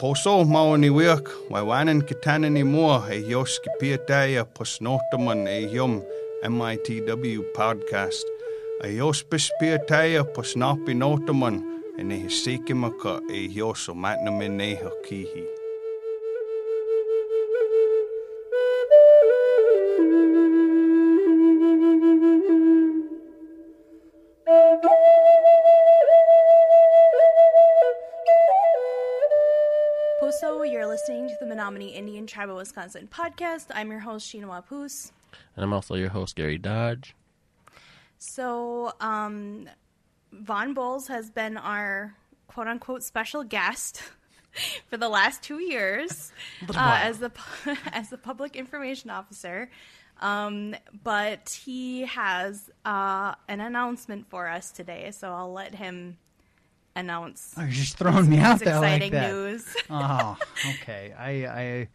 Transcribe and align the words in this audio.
Poso 0.00 0.44
mauni 0.44 0.90
wirk, 0.90 1.28
vai 1.50 1.62
wanen 1.62 2.02
kitanani 2.02 2.64
more, 2.64 3.02
a 3.10 3.18
yoski 3.30 3.68
piataya 3.80 4.44
posnotaman 4.44 5.48
a 5.48 5.58
yum 5.74 6.02
MITW 6.44 7.42
podcast. 7.52 8.22
A 8.84 8.86
yospis 8.86 9.50
piataya 9.60 10.22
posnapi 10.24 10.94
notaman, 10.94 11.62
and 11.98 12.12
a 12.12 12.14
hisikimaka 12.14 13.20
a 13.28 13.48
yoso 13.48 13.92
matnamin 13.92 14.60
a 14.60 14.90
kihi. 15.04 15.57
Listening 31.08 31.28
to 31.30 31.36
the 31.40 31.46
Menominee 31.46 31.94
Indian 31.94 32.26
Tribe 32.26 32.50
of 32.50 32.56
Wisconsin 32.56 33.08
podcast. 33.10 33.68
I'm 33.72 33.90
your 33.90 34.00
host, 34.00 34.30
Sheena 34.30 34.44
Wapoose. 34.44 35.10
And 35.56 35.64
I'm 35.64 35.72
also 35.72 35.94
your 35.94 36.10
host, 36.10 36.36
Gary 36.36 36.58
Dodge. 36.58 37.14
So, 38.18 38.92
um, 39.00 39.70
Vaughn 40.32 40.74
Bowles 40.74 41.08
has 41.08 41.30
been 41.30 41.56
our 41.56 42.14
quote 42.46 42.66
unquote 42.66 43.02
special 43.02 43.42
guest 43.42 44.02
for 44.90 44.98
the 44.98 45.08
last 45.08 45.42
two 45.42 45.62
years 45.62 46.30
uh, 46.68 47.00
as 47.02 47.20
the 47.20 47.32
as 47.90 48.10
the 48.10 48.18
public 48.18 48.54
information 48.54 49.08
officer. 49.08 49.70
Um, 50.20 50.76
but 51.04 51.58
he 51.64 52.02
has 52.02 52.68
uh, 52.84 53.34
an 53.48 53.62
announcement 53.62 54.28
for 54.28 54.46
us 54.46 54.70
today, 54.72 55.10
so 55.12 55.32
I'll 55.32 55.54
let 55.54 55.74
him 55.74 56.18
announce. 56.98 57.54
Oh, 57.56 57.62
you're 57.62 57.70
just 57.70 57.96
throwing 57.96 58.28
me 58.28 58.38
out 58.38 58.60
there 58.60 58.80
like 58.80 59.02
exciting 59.02 59.12
that. 59.12 59.32
news. 59.32 59.76
oh, 59.90 60.36
okay. 60.82 61.14
I, 61.18 61.30
I, 61.46 61.88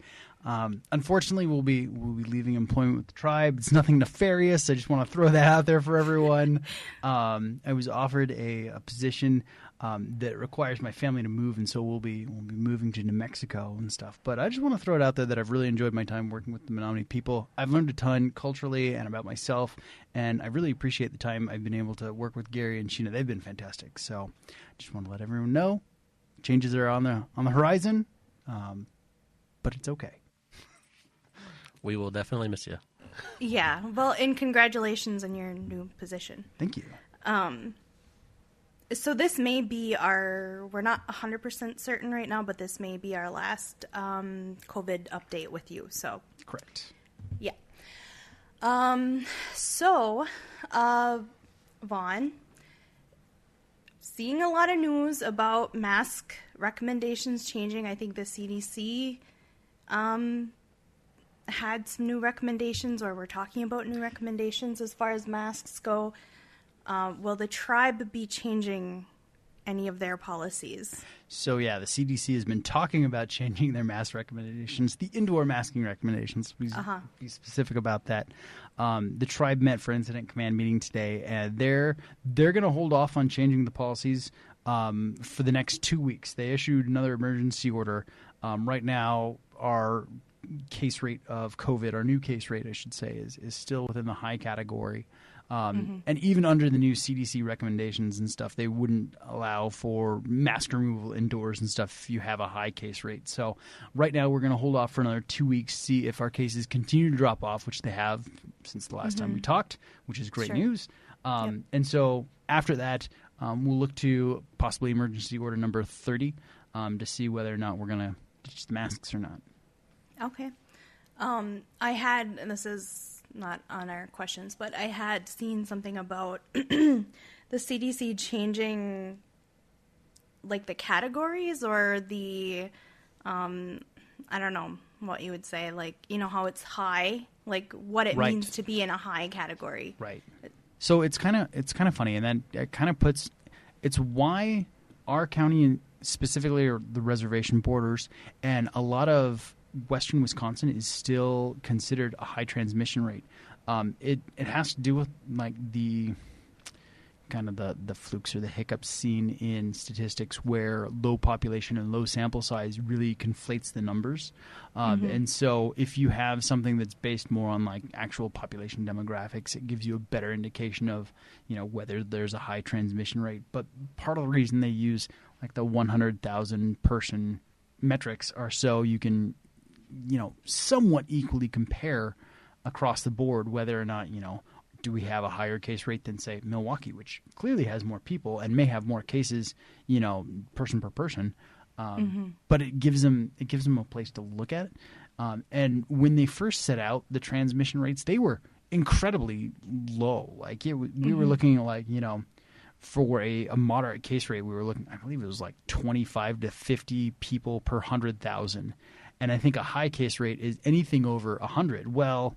um, 0.44 0.82
unfortunately, 0.92 1.46
we'll 1.46 1.62
be 1.62 1.86
we'll 1.86 2.12
be 2.14 2.24
leaving 2.24 2.54
employment 2.54 2.96
with 2.98 3.06
the 3.06 3.12
tribe. 3.14 3.58
It's 3.58 3.72
nothing 3.72 3.98
nefarious. 3.98 4.68
I 4.68 4.74
just 4.74 4.90
want 4.90 5.06
to 5.06 5.12
throw 5.12 5.28
that 5.28 5.46
out 5.46 5.66
there 5.66 5.80
for 5.80 5.96
everyone. 5.96 6.60
Um, 7.02 7.60
I 7.66 7.74
was 7.74 7.86
offered 7.86 8.30
a, 8.30 8.68
a 8.68 8.80
position 8.80 9.44
um, 9.80 10.14
that 10.18 10.38
requires 10.38 10.80
my 10.80 10.92
family 10.92 11.22
to 11.22 11.28
move, 11.28 11.58
and 11.58 11.68
so 11.68 11.82
we'll 11.82 12.00
be 12.00 12.26
we'll 12.26 12.42
be 12.42 12.54
moving 12.54 12.92
to 12.92 13.02
New 13.02 13.12
Mexico 13.12 13.74
and 13.78 13.92
stuff. 13.92 14.18
But 14.24 14.38
I 14.38 14.48
just 14.48 14.62
want 14.62 14.74
to 14.74 14.80
throw 14.80 14.96
it 14.96 15.02
out 15.02 15.16
there 15.16 15.26
that 15.26 15.38
I've 15.38 15.50
really 15.50 15.68
enjoyed 15.68 15.92
my 15.92 16.04
time 16.04 16.30
working 16.30 16.52
with 16.52 16.66
the 16.66 16.72
Menominee 16.72 17.04
people. 17.04 17.48
I've 17.58 17.70
learned 17.70 17.90
a 17.90 17.92
ton 17.92 18.30
culturally 18.30 18.94
and 18.94 19.06
about 19.06 19.24
myself, 19.24 19.76
and 20.14 20.40
I 20.40 20.46
really 20.46 20.70
appreciate 20.70 21.12
the 21.12 21.18
time 21.18 21.48
I've 21.48 21.64
been 21.64 21.74
able 21.74 21.94
to 21.96 22.12
work 22.12 22.36
with 22.36 22.50
Gary 22.50 22.80
and 22.80 22.88
Sheena. 22.88 23.10
They've 23.10 23.26
been 23.26 23.40
fantastic. 23.40 23.98
So, 23.98 24.30
I 24.48 24.52
just 24.78 24.94
want 24.94 25.06
to 25.06 25.12
let 25.12 25.20
everyone 25.20 25.52
know 25.52 25.82
changes 26.44 26.74
are 26.74 26.86
on 26.86 27.02
the 27.02 27.24
on 27.36 27.44
the 27.44 27.50
horizon, 27.50 28.06
um, 28.46 28.86
but 29.64 29.74
it's 29.74 29.88
okay. 29.88 30.18
We 31.82 31.96
will 31.96 32.10
definitely 32.10 32.48
miss 32.48 32.66
you. 32.66 32.78
yeah, 33.40 33.82
well, 33.94 34.14
and 34.18 34.36
congratulations 34.36 35.24
on 35.24 35.34
your 35.34 35.52
new 35.52 35.88
position. 35.98 36.44
Thank 36.58 36.76
you. 36.76 36.84
Um, 37.24 37.74
so 38.94 39.14
this 39.14 39.38
may 39.38 39.60
be 39.60 39.94
our 39.96 40.68
we're 40.72 40.80
not 40.82 41.06
100% 41.08 41.78
certain 41.78 42.12
right 42.12 42.28
now 42.28 42.42
but 42.42 42.58
this 42.58 42.80
may 42.80 42.96
be 42.96 43.14
our 43.16 43.30
last 43.30 43.84
um, 43.94 44.56
covid 44.68 45.08
update 45.08 45.48
with 45.48 45.70
you 45.70 45.86
so. 45.90 46.20
Correct. 46.46 46.92
yeah. 47.38 47.52
Um, 48.62 49.26
so 49.52 50.26
uh, 50.70 51.18
vaughn 51.82 52.32
seeing 54.00 54.42
a 54.42 54.48
lot 54.48 54.70
of 54.70 54.78
news 54.78 55.22
about 55.22 55.74
mask 55.74 56.36
recommendations 56.56 57.44
changing 57.44 57.86
i 57.86 57.94
think 57.94 58.14
the 58.14 58.22
cdc 58.22 59.18
um, 59.88 60.52
had 61.48 61.88
some 61.88 62.06
new 62.06 62.20
recommendations 62.20 63.02
or 63.02 63.14
we're 63.14 63.26
talking 63.26 63.62
about 63.62 63.86
new 63.86 64.00
recommendations 64.00 64.80
as 64.80 64.94
far 64.94 65.10
as 65.10 65.26
masks 65.26 65.78
go 65.78 66.12
uh, 66.86 67.12
will 67.20 67.36
the 67.36 67.46
tribe 67.46 68.10
be 68.12 68.26
changing 68.26 69.06
any 69.66 69.88
of 69.88 69.98
their 69.98 70.16
policies? 70.18 71.02
So 71.28 71.56
yeah, 71.56 71.78
the 71.78 71.86
CDC 71.86 72.34
has 72.34 72.44
been 72.44 72.62
talking 72.62 73.04
about 73.04 73.28
changing 73.28 73.72
their 73.72 73.84
mask 73.84 74.14
recommendations, 74.14 74.96
the 74.96 75.08
indoor 75.14 75.44
masking 75.46 75.82
recommendations. 75.84 76.52
Be, 76.52 76.68
Uh-huh. 76.68 76.98
be 77.18 77.28
specific 77.28 77.76
about 77.78 78.04
that. 78.06 78.28
Um, 78.78 79.14
the 79.16 79.24
tribe 79.26 79.62
met 79.62 79.80
for 79.80 79.92
incident 79.92 80.28
command 80.28 80.56
meeting 80.56 80.80
today, 80.80 81.22
and 81.24 81.56
they're 81.58 81.96
they're 82.24 82.52
going 82.52 82.64
to 82.64 82.70
hold 82.70 82.92
off 82.92 83.16
on 83.16 83.28
changing 83.28 83.64
the 83.64 83.70
policies 83.70 84.30
um, 84.66 85.14
for 85.22 85.42
the 85.44 85.52
next 85.52 85.80
two 85.82 86.00
weeks. 86.00 86.34
They 86.34 86.50
issued 86.52 86.86
another 86.88 87.14
emergency 87.14 87.70
order. 87.70 88.04
Um, 88.42 88.68
right 88.68 88.84
now, 88.84 89.38
our 89.58 90.06
case 90.68 91.02
rate 91.02 91.20
of 91.26 91.56
COVID, 91.56 91.94
our 91.94 92.04
new 92.04 92.20
case 92.20 92.50
rate, 92.50 92.66
I 92.66 92.72
should 92.72 92.92
say, 92.92 93.12
is 93.12 93.38
is 93.38 93.54
still 93.54 93.86
within 93.86 94.04
the 94.06 94.12
high 94.14 94.36
category. 94.36 95.06
Um, 95.50 96.02
And 96.06 96.18
even 96.20 96.44
under 96.44 96.70
the 96.70 96.78
new 96.78 96.94
CDC 96.94 97.44
recommendations 97.44 98.18
and 98.18 98.30
stuff, 98.30 98.56
they 98.56 98.66
wouldn't 98.66 99.14
allow 99.28 99.68
for 99.68 100.22
mask 100.26 100.72
removal 100.72 101.12
indoors 101.12 101.60
and 101.60 101.68
stuff 101.68 101.90
if 102.04 102.10
you 102.10 102.20
have 102.20 102.40
a 102.40 102.48
high 102.48 102.70
case 102.70 103.04
rate. 103.04 103.28
So, 103.28 103.56
right 103.94 104.12
now, 104.12 104.30
we're 104.30 104.40
going 104.40 104.52
to 104.52 104.56
hold 104.58 104.74
off 104.74 104.92
for 104.92 105.02
another 105.02 105.20
two 105.20 105.44
weeks, 105.46 105.74
see 105.76 106.06
if 106.06 106.20
our 106.20 106.30
cases 106.30 106.66
continue 106.66 107.10
to 107.10 107.16
drop 107.16 107.44
off, 107.44 107.66
which 107.66 107.82
they 107.82 107.90
have 107.90 108.26
since 108.64 108.86
the 108.86 108.96
last 108.96 109.18
time 109.18 109.34
we 109.34 109.40
talked, 109.40 109.76
which 110.06 110.18
is 110.18 110.30
great 110.30 110.46
Sure. 110.46 110.56
news. 110.56 110.88
Um, 111.24 111.50
Yep. 111.56 111.62
And 111.74 111.86
so, 111.86 112.26
after 112.48 112.76
that, 112.76 113.08
um, 113.40 113.64
we'll 113.66 113.78
look 113.78 113.94
to 113.96 114.42
possibly 114.58 114.90
emergency 114.92 115.36
order 115.38 115.56
number 115.58 115.82
30 115.82 116.34
um, 116.72 116.98
to 116.98 117.06
see 117.06 117.28
whether 117.28 117.52
or 117.52 117.58
not 117.58 117.76
we're 117.78 117.86
going 117.86 117.98
to 118.00 118.14
ditch 118.44 118.66
the 118.66 118.72
masks 118.72 119.12
or 119.14 119.18
not. 119.18 119.40
Okay. 120.22 120.50
Um, 121.18 121.62
I 121.80 121.90
had, 121.92 122.38
and 122.40 122.50
this 122.50 122.66
is 122.66 123.13
not 123.34 123.60
on 123.68 123.90
our 123.90 124.06
questions, 124.08 124.54
but 124.54 124.74
I 124.74 124.82
had 124.82 125.28
seen 125.28 125.64
something 125.64 125.96
about 125.96 126.40
the 126.52 127.04
CDC 127.52 128.18
changing 128.18 129.18
like 130.42 130.66
the 130.66 130.74
categories 130.74 131.64
or 131.64 132.00
the, 132.00 132.68
um, 133.24 133.80
I 134.28 134.38
don't 134.38 134.52
know 134.52 134.78
what 135.00 135.22
you 135.22 135.30
would 135.32 135.46
say, 135.46 135.70
like, 135.70 135.94
you 136.08 136.18
know, 136.18 136.28
how 136.28 136.46
it's 136.46 136.62
high, 136.62 137.26
like 137.46 137.72
what 137.72 138.06
it 138.06 138.16
Right. 138.16 138.32
means 138.32 138.50
to 138.52 138.62
be 138.62 138.82
in 138.82 138.90
a 138.90 138.96
high 138.96 139.28
category. 139.28 139.94
Right. 139.98 140.22
So 140.78 141.00
it's 141.02 141.16
kind 141.16 141.34
of 141.36 141.48
it's 141.52 141.72
kind 141.72 141.88
of 141.88 141.94
funny, 141.94 142.14
and 142.16 142.24
then 142.24 142.42
it 142.52 142.72
kind 142.72 142.90
of 142.90 142.98
puts 142.98 143.30
it's 143.82 143.98
why 143.98 144.66
our 145.08 145.26
county 145.26 145.64
and 145.64 145.80
specifically 146.02 146.66
or 146.66 146.82
the 146.92 147.00
reservation 147.00 147.60
borders 147.60 148.10
and 148.42 148.68
a 148.74 148.82
lot 148.82 149.08
of 149.08 149.54
western 149.88 150.22
Wisconsin 150.22 150.68
is 150.70 150.86
still 150.86 151.56
considered 151.62 152.14
a 152.18 152.24
high 152.24 152.44
transmission 152.44 153.04
rate. 153.04 153.24
Um, 153.66 153.96
it 154.00 154.20
it 154.36 154.46
has 154.46 154.74
to 154.74 154.80
do 154.80 154.94
with 154.94 155.08
like 155.30 155.54
the 155.72 156.14
kind 157.30 157.48
of 157.48 157.56
the 157.56 157.76
the 157.86 157.94
flukes 157.94 158.36
or 158.36 158.40
the 158.40 158.46
hiccups 158.48 158.88
seen 158.88 159.30
in 159.40 159.72
statistics 159.72 160.44
where 160.44 160.88
low 161.02 161.16
population 161.16 161.78
and 161.78 161.90
low 161.90 162.04
sample 162.04 162.42
size 162.42 162.78
really 162.78 163.14
conflates 163.14 163.72
the 163.72 163.80
numbers. 163.80 164.32
Um, 164.76 165.04
and 165.04 165.28
so 165.28 165.72
if 165.76 165.96
you 165.96 166.10
have 166.10 166.44
something 166.44 166.76
that's 166.76 166.94
based 166.94 167.30
more 167.30 167.48
on 167.48 167.64
like 167.64 167.82
actual 167.94 168.28
population 168.28 168.84
demographics 168.84 169.56
it 169.56 169.66
gives 169.66 169.86
you 169.86 169.96
a 169.96 169.98
better 169.98 170.32
indication 170.32 170.88
of 170.88 171.12
you 171.48 171.56
know 171.56 171.64
whether 171.64 172.04
there's 172.04 172.34
a 172.34 172.38
high 172.38 172.60
transmission 172.60 173.20
rate. 173.22 173.42
But 173.52 173.66
part 173.96 174.18
of 174.18 174.24
the 174.24 174.28
reason 174.28 174.60
they 174.60 174.68
use 174.68 175.08
like 175.40 175.54
the 175.54 175.64
100,000 175.64 176.82
person 176.82 177.40
metrics 177.80 178.32
are 178.32 178.50
so 178.50 178.82
you 178.82 178.98
can 178.98 179.34
you 180.08 180.18
know 180.18 180.34
somewhat 180.44 181.04
equally 181.08 181.48
compare 181.48 182.16
across 182.64 183.02
the 183.02 183.10
board 183.10 183.48
whether 183.48 183.80
or 183.80 183.84
not 183.84 184.08
you 184.10 184.20
know 184.20 184.42
do 184.82 184.92
we 184.92 185.00
have 185.02 185.24
a 185.24 185.28
higher 185.30 185.58
case 185.58 185.86
rate 185.86 186.04
than 186.04 186.18
say 186.18 186.40
Milwaukee, 186.44 186.92
which 186.92 187.22
clearly 187.36 187.64
has 187.64 187.82
more 187.82 188.00
people 188.00 188.40
and 188.40 188.54
may 188.54 188.66
have 188.66 188.86
more 188.86 189.00
cases, 189.02 189.54
you 189.86 189.98
know, 189.98 190.26
person 190.54 190.78
per 190.78 190.90
person. 190.90 191.34
Um, 191.78 192.36
But 192.48 192.60
it 192.60 192.78
gives 192.78 193.00
them 193.00 193.30
it 193.38 193.48
gives 193.48 193.64
them 193.64 193.78
a 193.78 193.84
place 193.84 194.10
to 194.12 194.20
look 194.20 194.52
at. 194.52 194.66
it. 194.66 194.72
Um, 195.18 195.42
and 195.50 195.84
when 195.88 196.16
they 196.16 196.26
first 196.26 196.62
set 196.62 196.78
out 196.78 197.04
the 197.10 197.18
transmission 197.18 197.80
rates, 197.80 198.04
they 198.04 198.18
were 198.18 198.42
incredibly 198.70 199.52
low. 199.90 200.34
Like 200.36 200.66
it, 200.66 200.74
we 200.74 201.14
were 201.14 201.24
looking 201.26 201.56
at 201.56 201.62
like 201.64 201.88
you 201.88 202.02
know, 202.02 202.22
for 202.78 203.22
a, 203.22 203.46
a 203.46 203.56
moderate 203.56 204.02
case 204.02 204.28
rate, 204.28 204.42
we 204.42 204.52
were 204.54 204.64
looking. 204.64 204.86
I 204.92 204.96
believe 204.96 205.22
it 205.22 205.26
was 205.26 205.40
like 205.40 205.54
twenty 205.66 206.04
five 206.04 206.40
to 206.40 206.50
fifty 206.50 207.12
people 207.12 207.60
per 207.62 207.80
hundred 207.80 208.20
thousand. 208.20 208.74
And 209.20 209.30
I 209.32 209.38
think 209.38 209.56
a 209.56 209.62
high 209.62 209.88
case 209.88 210.20
rate 210.20 210.40
is 210.40 210.58
anything 210.64 211.06
over 211.06 211.38
hundred. 211.40 211.94
Well, 211.94 212.36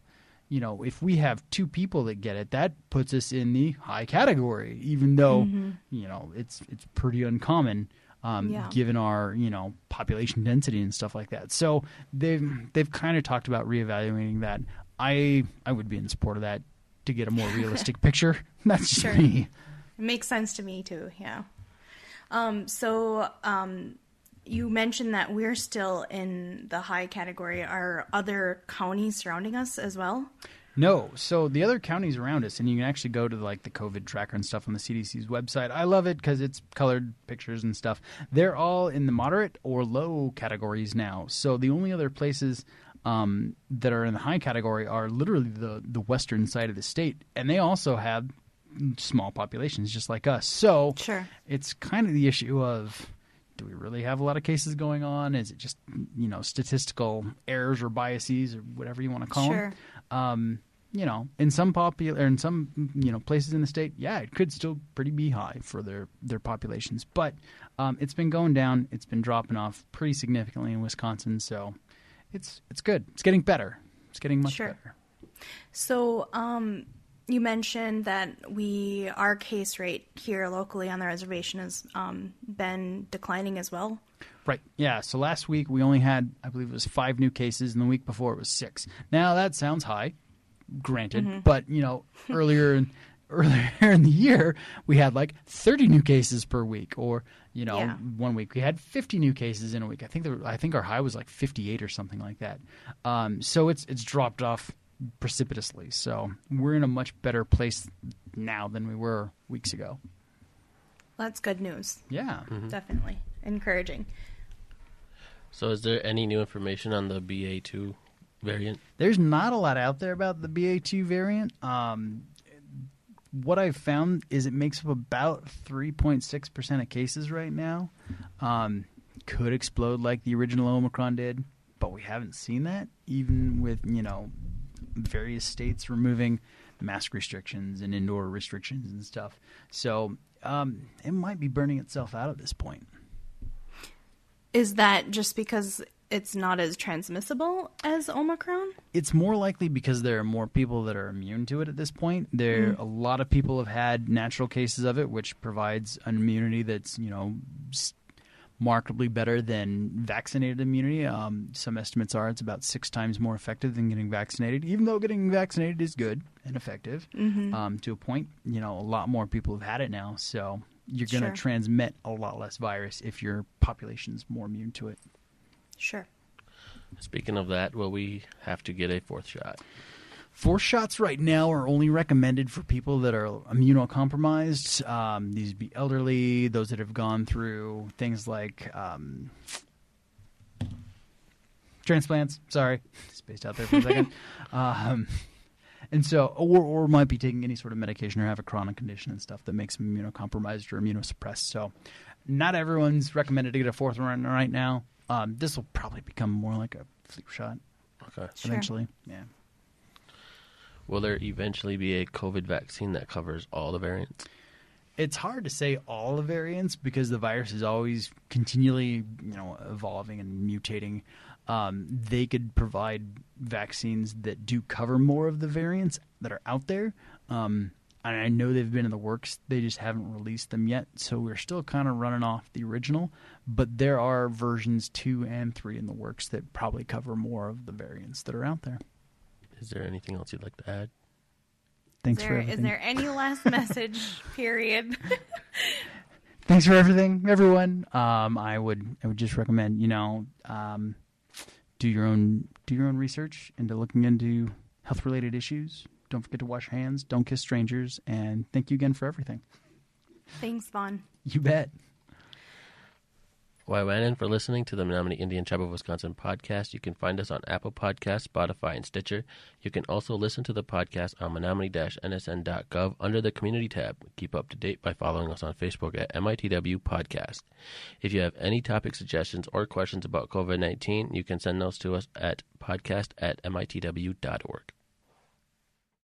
you 0.49 0.59
know, 0.61 0.83
if 0.83 1.01
we 1.01 1.17
have 1.17 1.43
two 1.51 1.67
people 1.67 2.05
that 2.05 2.21
get 2.21 2.35
it, 2.37 2.51
that 2.51 2.71
puts 2.89 3.13
us 3.13 3.31
in 3.33 3.51
the 3.53 3.71
high 3.73 4.05
category, 4.05 4.79
even 4.81 5.15
though, 5.17 5.47
you 5.89 6.07
know, 6.07 6.31
it's 6.35 6.61
it's 6.69 6.85
pretty 6.95 7.23
uncommon 7.23 7.89
um, 8.23 8.49
Yeah. 8.49 8.67
given 8.71 8.95
our, 8.95 9.33
you 9.33 9.49
know, 9.49 9.73
population 9.89 10.43
density 10.43 10.81
and 10.81 10.93
stuff 10.93 11.13
like 11.15 11.29
that. 11.31 11.51
So 11.51 11.83
they've 12.13 12.49
they've 12.73 12.89
kind 12.91 13.17
of 13.17 13.23
talked 13.23 13.47
about 13.47 13.67
reevaluating 13.67 14.39
that. 14.41 14.61
I 14.99 15.43
I 15.65 15.71
would 15.73 15.89
be 15.89 15.97
in 15.97 16.07
support 16.07 16.37
of 16.37 16.41
that 16.41 16.61
to 17.05 17.13
get 17.13 17.27
a 17.27 17.31
more 17.31 17.47
realistic 17.55 17.99
picture. 18.01 18.37
That's 18.65 18.87
Sure. 19.01 19.13
me. 19.13 19.49
It 19.97 20.03
makes 20.03 20.27
sense 20.27 20.53
to 20.57 20.63
me 20.63 20.83
too, 20.83 21.11
yeah. 21.19 21.43
Um, 22.31 22.67
so 22.67 23.29
um, 23.43 23.95
you 24.49 24.69
mentioned 24.69 25.13
that 25.13 25.33
we're 25.33 25.55
still 25.55 26.05
in 26.09 26.67
the 26.69 26.79
high 26.79 27.07
category. 27.07 27.63
Are 27.63 28.07
other 28.13 28.63
counties 28.67 29.17
surrounding 29.17 29.55
us 29.55 29.77
as 29.77 29.97
well? 29.97 30.29
No. 30.75 31.09
So 31.15 31.47
the 31.47 31.63
other 31.63 31.79
counties 31.79 32.17
around 32.17 32.45
us, 32.45 32.59
and 32.59 32.69
you 32.69 32.75
can 32.75 32.83
actually 32.85 33.09
go 33.09 33.27
to 33.27 33.35
like 33.35 33.63
the 33.63 33.69
COVID 33.71 34.05
tracker 34.05 34.35
and 34.35 34.45
stuff 34.45 34.67
on 34.67 34.73
the 34.73 34.79
CDC's 34.79 35.25
website. 35.25 35.71
I 35.71 35.85
love 35.85 36.05
it 36.05 36.17
because 36.17 36.39
it's 36.39 36.61
colored 36.75 37.13
pictures 37.25 37.63
and 37.63 37.75
stuff. 37.75 37.99
They're 38.31 38.55
all 38.55 38.87
in 38.87 39.05
the 39.07 39.11
moderate 39.11 39.57
or 39.63 39.83
low 39.83 40.33
categories 40.35 40.93
now. 40.93 41.25
So 41.29 41.57
the 41.57 41.71
only 41.71 41.91
other 41.91 42.09
places 42.11 42.63
um, 43.05 43.55
that 43.71 43.91
are 43.93 44.05
in 44.05 44.13
the 44.13 44.19
high 44.19 44.37
category 44.39 44.85
are 44.85 45.09
literally 45.09 45.49
the 45.49 45.81
the 45.83 46.01
western 46.01 46.45
side 46.45 46.69
of 46.69 46.75
the 46.75 46.81
state, 46.81 47.23
and 47.35 47.49
they 47.49 47.57
also 47.57 47.95
have 47.95 48.29
small 48.97 49.31
populations 49.31 49.91
just 49.91 50.09
like 50.09 50.27
us. 50.27 50.45
So 50.45 50.93
Sure. 50.97 51.27
it's 51.47 51.73
kind 51.73 52.05
of 52.05 52.13
the 52.13 52.27
issue 52.27 52.61
of 52.61 53.07
do 53.57 53.65
we 53.65 53.73
really 53.73 54.03
have 54.03 54.19
a 54.19 54.23
lot 54.23 54.37
of 54.37 54.43
cases 54.43 54.75
going 54.75 55.03
on? 55.03 55.35
Is 55.35 55.51
it 55.51 55.57
just 55.57 55.77
you 56.15 56.27
know 56.27 56.41
statistical 56.41 57.25
errors 57.47 57.81
or 57.81 57.89
biases 57.89 58.55
or 58.55 58.59
whatever 58.59 59.01
you 59.01 59.11
want 59.11 59.23
to 59.23 59.29
call 59.29 59.47
Sure. 59.49 59.73
them? 60.11 60.17
Um, 60.17 60.59
you 60.93 61.05
know, 61.05 61.27
in 61.37 61.51
some 61.51 61.73
popular, 61.73 62.25
in 62.25 62.37
some 62.37 62.69
you 62.95 63.11
know 63.11 63.19
places 63.19 63.53
in 63.53 63.61
the 63.61 63.67
state, 63.67 63.93
yeah, 63.97 64.19
it 64.19 64.31
could 64.33 64.53
still 64.53 64.79
pretty 64.95 65.11
be 65.11 65.29
high 65.29 65.57
for 65.61 65.81
their 65.83 66.07
their 66.21 66.39
populations, 66.39 67.03
but 67.03 67.33
um, 67.77 67.97
it's 67.99 68.13
been 68.13 68.29
going 68.29 68.53
down. 68.53 68.87
It's 68.91 69.05
been 69.05 69.21
dropping 69.21 69.57
off 69.57 69.85
pretty 69.91 70.13
significantly 70.13 70.71
in 70.71 70.81
Wisconsin, 70.81 71.39
so 71.39 71.73
it's 72.31 72.61
it's 72.71 72.81
good. 72.81 73.05
It's 73.11 73.21
getting 73.21 73.41
better. 73.41 73.79
It's 74.09 74.19
getting 74.19 74.41
much 74.41 74.53
Sure. 74.53 74.67
better. 74.69 74.95
So, 75.71 76.29
um, 76.33 76.85
you 77.27 77.41
mentioned 77.41 78.05
that 78.05 78.51
we 78.51 79.09
our 79.15 79.35
case 79.35 79.79
rate 79.79 80.07
here 80.15 80.47
locally 80.47 80.89
on 80.89 80.99
the 80.99 81.05
reservation 81.05 81.59
has 81.59 81.85
um, 81.95 82.33
been 82.47 83.07
declining 83.11 83.57
as 83.59 83.71
well. 83.71 83.99
Right. 84.45 84.61
Yeah. 84.77 85.01
So 85.01 85.17
last 85.17 85.49
week 85.49 85.69
we 85.69 85.81
only 85.83 85.99
had, 85.99 86.31
I 86.43 86.49
believe 86.49 86.69
it 86.69 86.73
was 86.73 86.85
five 86.85 87.19
new 87.19 87.29
cases, 87.29 87.73
and 87.73 87.81
the 87.81 87.85
week 87.85 88.05
before 88.05 88.31
it 88.33 88.39
was 88.39 88.49
six. 88.49 88.87
Now 89.11 89.35
that 89.35 89.55
sounds 89.55 89.83
high, 89.83 90.13
granted, 90.81 91.43
but 91.43 91.69
you 91.69 91.81
know, 91.81 92.05
earlier 92.29 92.75
in 92.75 92.89
earlier 93.29 93.69
in 93.81 94.03
the 94.03 94.09
year 94.09 94.55
we 94.85 94.95
had 94.95 95.13
like 95.13 95.35
30 95.47 95.87
new 95.89 96.01
cases 96.01 96.45
per 96.45 96.63
week, 96.63 96.93
or 96.97 97.25
you 97.51 97.65
know, 97.65 97.77
Yeah. 97.79 97.95
one 97.95 98.35
week 98.35 98.53
we 98.55 98.61
had 98.61 98.79
50 98.79 99.19
new 99.19 99.33
cases 99.33 99.73
in 99.73 99.83
a 99.83 99.87
week. 99.87 100.01
I 100.01 100.07
think 100.07 100.23
there, 100.23 100.39
I 100.45 100.55
think 100.55 100.75
our 100.75 100.81
high 100.81 101.01
was 101.01 101.13
like 101.13 101.27
58 101.27 101.81
or 101.81 101.89
something 101.89 102.19
like 102.19 102.39
that. 102.39 102.59
Um, 103.03 103.41
so 103.41 103.67
it's 103.67 103.85
it's 103.89 104.03
dropped 104.03 104.41
off 104.41 104.71
precipitously. 105.19 105.91
So 105.91 106.31
we're 106.49 106.75
in 106.75 106.83
a 106.83 106.87
much 106.87 107.19
better 107.21 107.43
place 107.45 107.87
now 108.35 108.67
than 108.67 108.87
we 108.87 108.95
were 108.95 109.31
weeks 109.49 109.73
ago. 109.73 109.99
That's 111.17 111.39
good 111.39 111.59
news. 111.59 111.99
Yeah. 112.09 112.41
Definitely 112.69 113.19
encouraging. 113.43 114.05
So, 115.51 115.69
is 115.69 115.81
there 115.81 116.05
any 116.05 116.27
new 116.27 116.39
information 116.39 116.93
on 116.93 117.07
the 117.07 117.19
BA2 117.19 117.95
variant? 118.43 118.79
There's 118.97 119.17
not 119.17 119.53
a 119.53 119.57
lot 119.57 119.77
out 119.77 119.99
there 119.99 120.11
about 120.11 120.41
the 120.41 120.47
BA2 120.47 121.03
variant. 121.03 121.53
Um, 121.63 122.27
what 123.31 123.57
I've 123.57 123.75
found 123.75 124.23
is 124.29 124.45
it 124.45 124.53
makes 124.53 124.79
up 124.79 124.91
about 124.91 125.45
3.6% 125.65 126.81
of 126.81 126.89
cases 126.89 127.31
right 127.31 127.51
now. 127.51 127.89
Um, 128.39 128.85
could 129.25 129.53
explode 129.53 130.01
like 130.01 130.23
the 130.23 130.35
original 130.35 130.67
Omicron 130.67 131.15
did, 131.15 131.43
but 131.79 131.91
we 131.91 132.01
haven't 132.01 132.35
seen 132.35 132.63
that, 132.63 132.87
even 133.07 133.61
with, 133.61 133.79
you 133.83 134.03
know, 134.03 134.29
various 134.97 135.45
states 135.45 135.89
removing 135.89 136.39
mask 136.79 137.13
restrictions 137.13 137.81
and 137.81 137.93
indoor 137.95 138.29
restrictions 138.29 138.91
and 138.91 139.03
stuff. 139.03 139.39
So 139.71 140.17
um, 140.43 140.87
it 141.03 141.11
might 141.11 141.39
be 141.39 141.47
burning 141.47 141.79
itself 141.79 142.13
out 142.13 142.29
at 142.29 142.37
this 142.37 142.53
point. 142.53 142.87
Is 144.53 144.75
that 144.75 145.11
just 145.11 145.35
because 145.35 145.81
it's 146.09 146.35
not 146.35 146.59
as 146.59 146.77
transmissible 146.77 147.69
as 147.83 148.09
Omicron? 148.09 148.71
it's 148.93 149.13
more 149.13 149.35
likely 149.35 149.67
because 149.67 150.01
there 150.03 150.19
are 150.19 150.23
more 150.23 150.47
people 150.47 150.83
that 150.85 150.95
are 150.95 151.09
immune 151.09 151.45
to 151.47 151.61
it 151.61 151.67
at 151.67 151.75
this 151.75 151.91
point. 151.91 152.29
There, 152.31 152.75
a 152.79 152.83
lot 152.83 153.19
of 153.19 153.29
people 153.29 153.57
have 153.59 153.67
had 153.67 154.07
natural 154.07 154.47
cases 154.47 154.85
of 154.85 154.97
it, 154.97 155.09
which 155.09 155.39
provides 155.41 155.99
an 156.05 156.15
immunity 156.15 156.63
that's 156.63 156.97
you 156.97 157.09
know 157.09 157.35
s- 157.71 157.93
markedly 158.59 159.07
better 159.07 159.41
than 159.41 159.91
vaccinated 159.93 160.59
immunity. 160.59 161.05
Um, 161.05 161.49
some 161.53 161.77
estimates 161.77 162.15
are 162.15 162.27
it's 162.29 162.41
about 162.41 162.63
six 162.63 162.89
times 162.89 163.19
more 163.19 163.35
effective 163.35 163.75
than 163.75 163.89
getting 163.89 164.09
vaccinated, 164.09 164.65
even 164.65 164.85
though 164.85 164.97
getting 164.99 165.29
vaccinated 165.29 165.81
is 165.81 165.93
good 165.95 166.21
and 166.43 166.55
effective 166.55 167.07
um, 167.15 167.77
to 167.81 167.91
a 167.91 167.95
point. 167.95 168.27
You 168.45 168.59
know, 168.59 168.77
a 168.77 168.81
lot 168.81 169.09
more 169.09 169.27
people 169.27 169.53
have 169.57 169.61
had 169.67 169.81
it 169.81 169.91
now, 169.91 170.15
so 170.17 170.61
you're 170.87 171.07
going 171.11 171.21
to 171.21 171.27
Sure. 171.27 171.35
transmit 171.35 171.95
a 172.05 172.09
lot 172.11 172.39
less 172.39 172.57
virus 172.57 173.01
if 173.01 173.21
your 173.21 173.45
population's 173.59 174.25
more 174.29 174.45
immune 174.47 174.71
to 174.71 174.87
it. 174.87 174.97
Sure. 175.77 176.07
Speaking 176.99 177.37
of 177.37 177.49
that, 177.49 177.75
will 177.75 177.91
we 177.91 178.23
have 178.41 178.63
to 178.63 178.73
get 178.73 178.89
a 178.89 178.99
fourth 179.01 179.27
shot? 179.27 179.59
Four 180.37 180.59
shots 180.59 180.99
right 180.99 181.19
now 181.19 181.51
are 181.51 181.67
only 181.67 181.89
recommended 181.89 182.51
for 182.51 182.61
people 182.61 182.99
that 182.99 183.15
are 183.15 183.25
immunocompromised. 183.25 184.87
Um, 184.87 185.33
these 185.33 185.47
would 185.47 185.57
be 185.57 185.71
elderly, 185.73 186.47
those 186.47 186.69
that 186.69 186.77
have 186.77 186.93
gone 186.93 187.25
through 187.25 187.87
things 187.97 188.27
like 188.27 188.69
um, 188.75 189.31
transplants. 191.83 192.39
Sorry, 192.49 192.81
spaced 193.13 193.47
out 193.47 193.55
there 193.57 193.65
for 193.65 193.77
a 193.77 193.81
second. 193.81 194.11
um, 194.51 195.07
and 195.91 196.05
so, 196.05 196.27
or, 196.27 196.59
or 196.59 196.87
might 196.87 197.07
be 197.07 197.17
taking 197.17 197.43
any 197.43 197.55
sort 197.55 197.71
of 197.71 197.79
medication 197.79 198.21
or 198.21 198.27
have 198.27 198.37
a 198.37 198.43
chronic 198.43 198.77
condition 198.77 199.11
and 199.11 199.19
stuff 199.19 199.43
that 199.45 199.53
makes 199.53 199.77
them 199.77 199.97
immunocompromised 199.97 200.71
or 200.71 200.79
immunosuppressed. 200.79 201.49
So, 201.49 201.71
not 202.27 202.53
everyone's 202.53 203.15
recommended 203.15 203.53
to 203.53 203.57
get 203.59 203.67
a 203.67 203.73
fourth 203.73 203.97
one 203.97 204.23
right 204.23 204.51
now. 204.51 204.83
Um, 205.09 205.35
this 205.39 205.55
will 205.55 205.65
probably 205.73 206.01
become 206.01 206.29
more 206.29 206.53
like 206.53 206.75
a 206.75 206.85
flu 207.05 207.23
shot 207.27 207.57
Okay. 208.03 208.27
Sure. 208.35 208.51
eventually. 208.51 208.87
Yeah. 209.07 209.23
Will 210.87 211.01
there 211.01 211.17
eventually 211.21 211.77
be 211.77 211.95
a 211.95 212.05
COVID 212.05 212.43
vaccine 212.43 212.93
that 212.93 213.07
covers 213.07 213.47
all 213.51 213.71
the 213.71 213.79
variants? 213.79 214.25
it's 214.97 215.15
hard 215.15 215.43
to 215.43 215.49
say 215.49 215.77
all 215.87 216.15
the 216.15 216.23
variants 216.23 216.75
because 216.75 217.09
the 217.09 217.19
virus 217.19 217.51
is 217.51 217.63
always 217.63 218.11
continually, 218.29 219.03
you 219.21 219.33
know, 219.33 219.57
evolving 219.69 220.19
and 220.19 220.49
mutating. 220.49 221.03
Um, 221.47 221.87
they 221.89 222.25
could 222.25 222.55
provide 222.55 223.03
vaccines 223.39 224.15
that 224.21 224.45
do 224.45 224.61
cover 224.63 224.97
more 224.97 225.27
of 225.27 225.39
the 225.39 225.47
variants 225.47 225.99
that 226.21 226.31
are 226.31 226.41
out 226.45 226.67
there. 226.67 226.93
Um, 227.29 227.71
and 228.03 228.15
I 228.15 228.29
know 228.29 228.53
they've 228.53 228.71
been 228.71 228.85
in 228.85 228.91
the 228.91 228.97
works. 228.97 229.39
They 229.47 229.61
just 229.61 229.77
haven't 229.77 230.13
released 230.13 230.49
them 230.49 230.67
yet. 230.67 230.87
So 230.95 231.19
we're 231.19 231.35
still 231.35 231.61
kind 231.61 231.87
of 231.87 231.97
running 231.97 232.23
off 232.23 232.49
the 232.53 232.63
original. 232.63 233.11
But 233.45 233.77
there 233.77 233.99
are 233.99 234.29
versions 234.29 234.89
two 234.89 235.25
and 235.25 235.53
three 235.53 235.77
in 235.77 235.85
the 235.85 235.93
works 235.93 236.29
that 236.29 236.53
probably 236.53 236.83
cover 236.83 237.15
more 237.15 237.49
of 237.49 237.65
the 237.65 237.71
variants 237.71 238.23
that 238.23 238.33
are 238.33 238.45
out 238.45 238.63
there. 238.63 238.79
Is 239.61 239.69
there 239.69 239.83
anything 239.85 240.15
else 240.15 240.31
you'd 240.33 240.43
like 240.43 240.55
to 240.57 240.69
add? 240.69 240.89
Thanks 242.03 242.21
Is 242.21 242.27
for 242.27 242.33
there, 242.33 242.41
everything. 242.41 242.65
is 242.65 242.69
there 242.69 242.79
any 242.81 243.07
last 243.09 243.45
message? 243.49 243.99
Period. 244.35 244.95
thanks 246.45 246.65
for 246.65 246.73
everything, 246.73 247.25
everyone. 247.27 247.85
Um, 247.93 248.37
I 248.37 248.57
would 248.57 248.95
I 249.03 249.07
would 249.07 249.17
just 249.17 249.35
recommend 249.37 249.81
you 249.81 249.87
know 249.87 250.25
um, 250.45 250.95
do 251.79 251.89
your 251.89 252.05
own 252.05 252.47
do 252.65 252.75
your 252.75 252.87
own 252.87 252.97
research 252.97 253.51
into 253.57 253.75
looking 253.75 254.03
into 254.05 254.49
health 254.83 255.05
related 255.05 255.35
issues. 255.35 255.85
Don't 256.09 256.21
forget 256.21 256.39
to 256.39 256.45
wash 256.45 256.71
your 256.71 256.79
hands. 256.79 257.03
Don't 257.03 257.25
kiss 257.25 257.41
strangers. 257.41 257.99
And 258.07 258.45
thank 258.53 258.71
you 258.71 258.75
again 258.75 258.93
for 258.93 259.07
everything. 259.07 259.41
Thanks, 260.39 260.69
Vaughn. 260.69 261.03
You 261.25 261.41
bet. 261.41 261.69
Waiwanan 263.67 264.17
for 264.17 264.27
listening 264.27 264.63
to 264.63 264.77
the 264.77 264.85
Menominee 264.85 265.17
Indian 265.17 265.43
Tribe 265.43 265.59
of 265.59 265.69
Wisconsin 265.69 266.13
podcast. 266.13 266.73
You 266.73 266.79
can 266.79 266.93
find 266.93 267.19
us 267.19 267.29
on 267.29 267.41
Apple 267.47 267.73
Podcasts, 267.73 268.25
Spotify, 268.25 268.77
and 268.77 268.85
Stitcher. 268.85 269.25
You 269.61 269.69
can 269.71 269.83
also 269.89 270.15
listen 270.15 270.45
to 270.45 270.53
the 270.53 270.63
podcast 270.63 271.15
on 271.19 271.33
menominee-nsn.gov 271.33 272.95
under 273.01 273.19
the 273.19 273.31
Community 273.31 273.67
tab. 273.67 273.97
Keep 274.15 274.35
up 274.35 274.47
to 274.49 274.55
date 274.55 274.81
by 274.81 274.93
following 274.93 275.29
us 275.29 275.43
on 275.43 275.53
Facebook 275.53 275.99
at 275.99 276.13
MITW 276.15 276.77
Podcast. 276.77 277.41
If 278.01 278.13
you 278.13 278.21
have 278.21 278.35
any 278.39 278.61
topic 278.61 278.95
suggestions 278.95 279.49
or 279.51 279.65
questions 279.65 280.05
about 280.05 280.29
COVID-19, 280.29 281.13
you 281.13 281.25
can 281.25 281.41
send 281.41 281.61
those 281.61 281.77
to 281.79 281.93
us 281.95 282.07
at 282.15 282.43
podcast 282.63 283.09
at 283.17 283.43
mitw.org. 283.43 284.76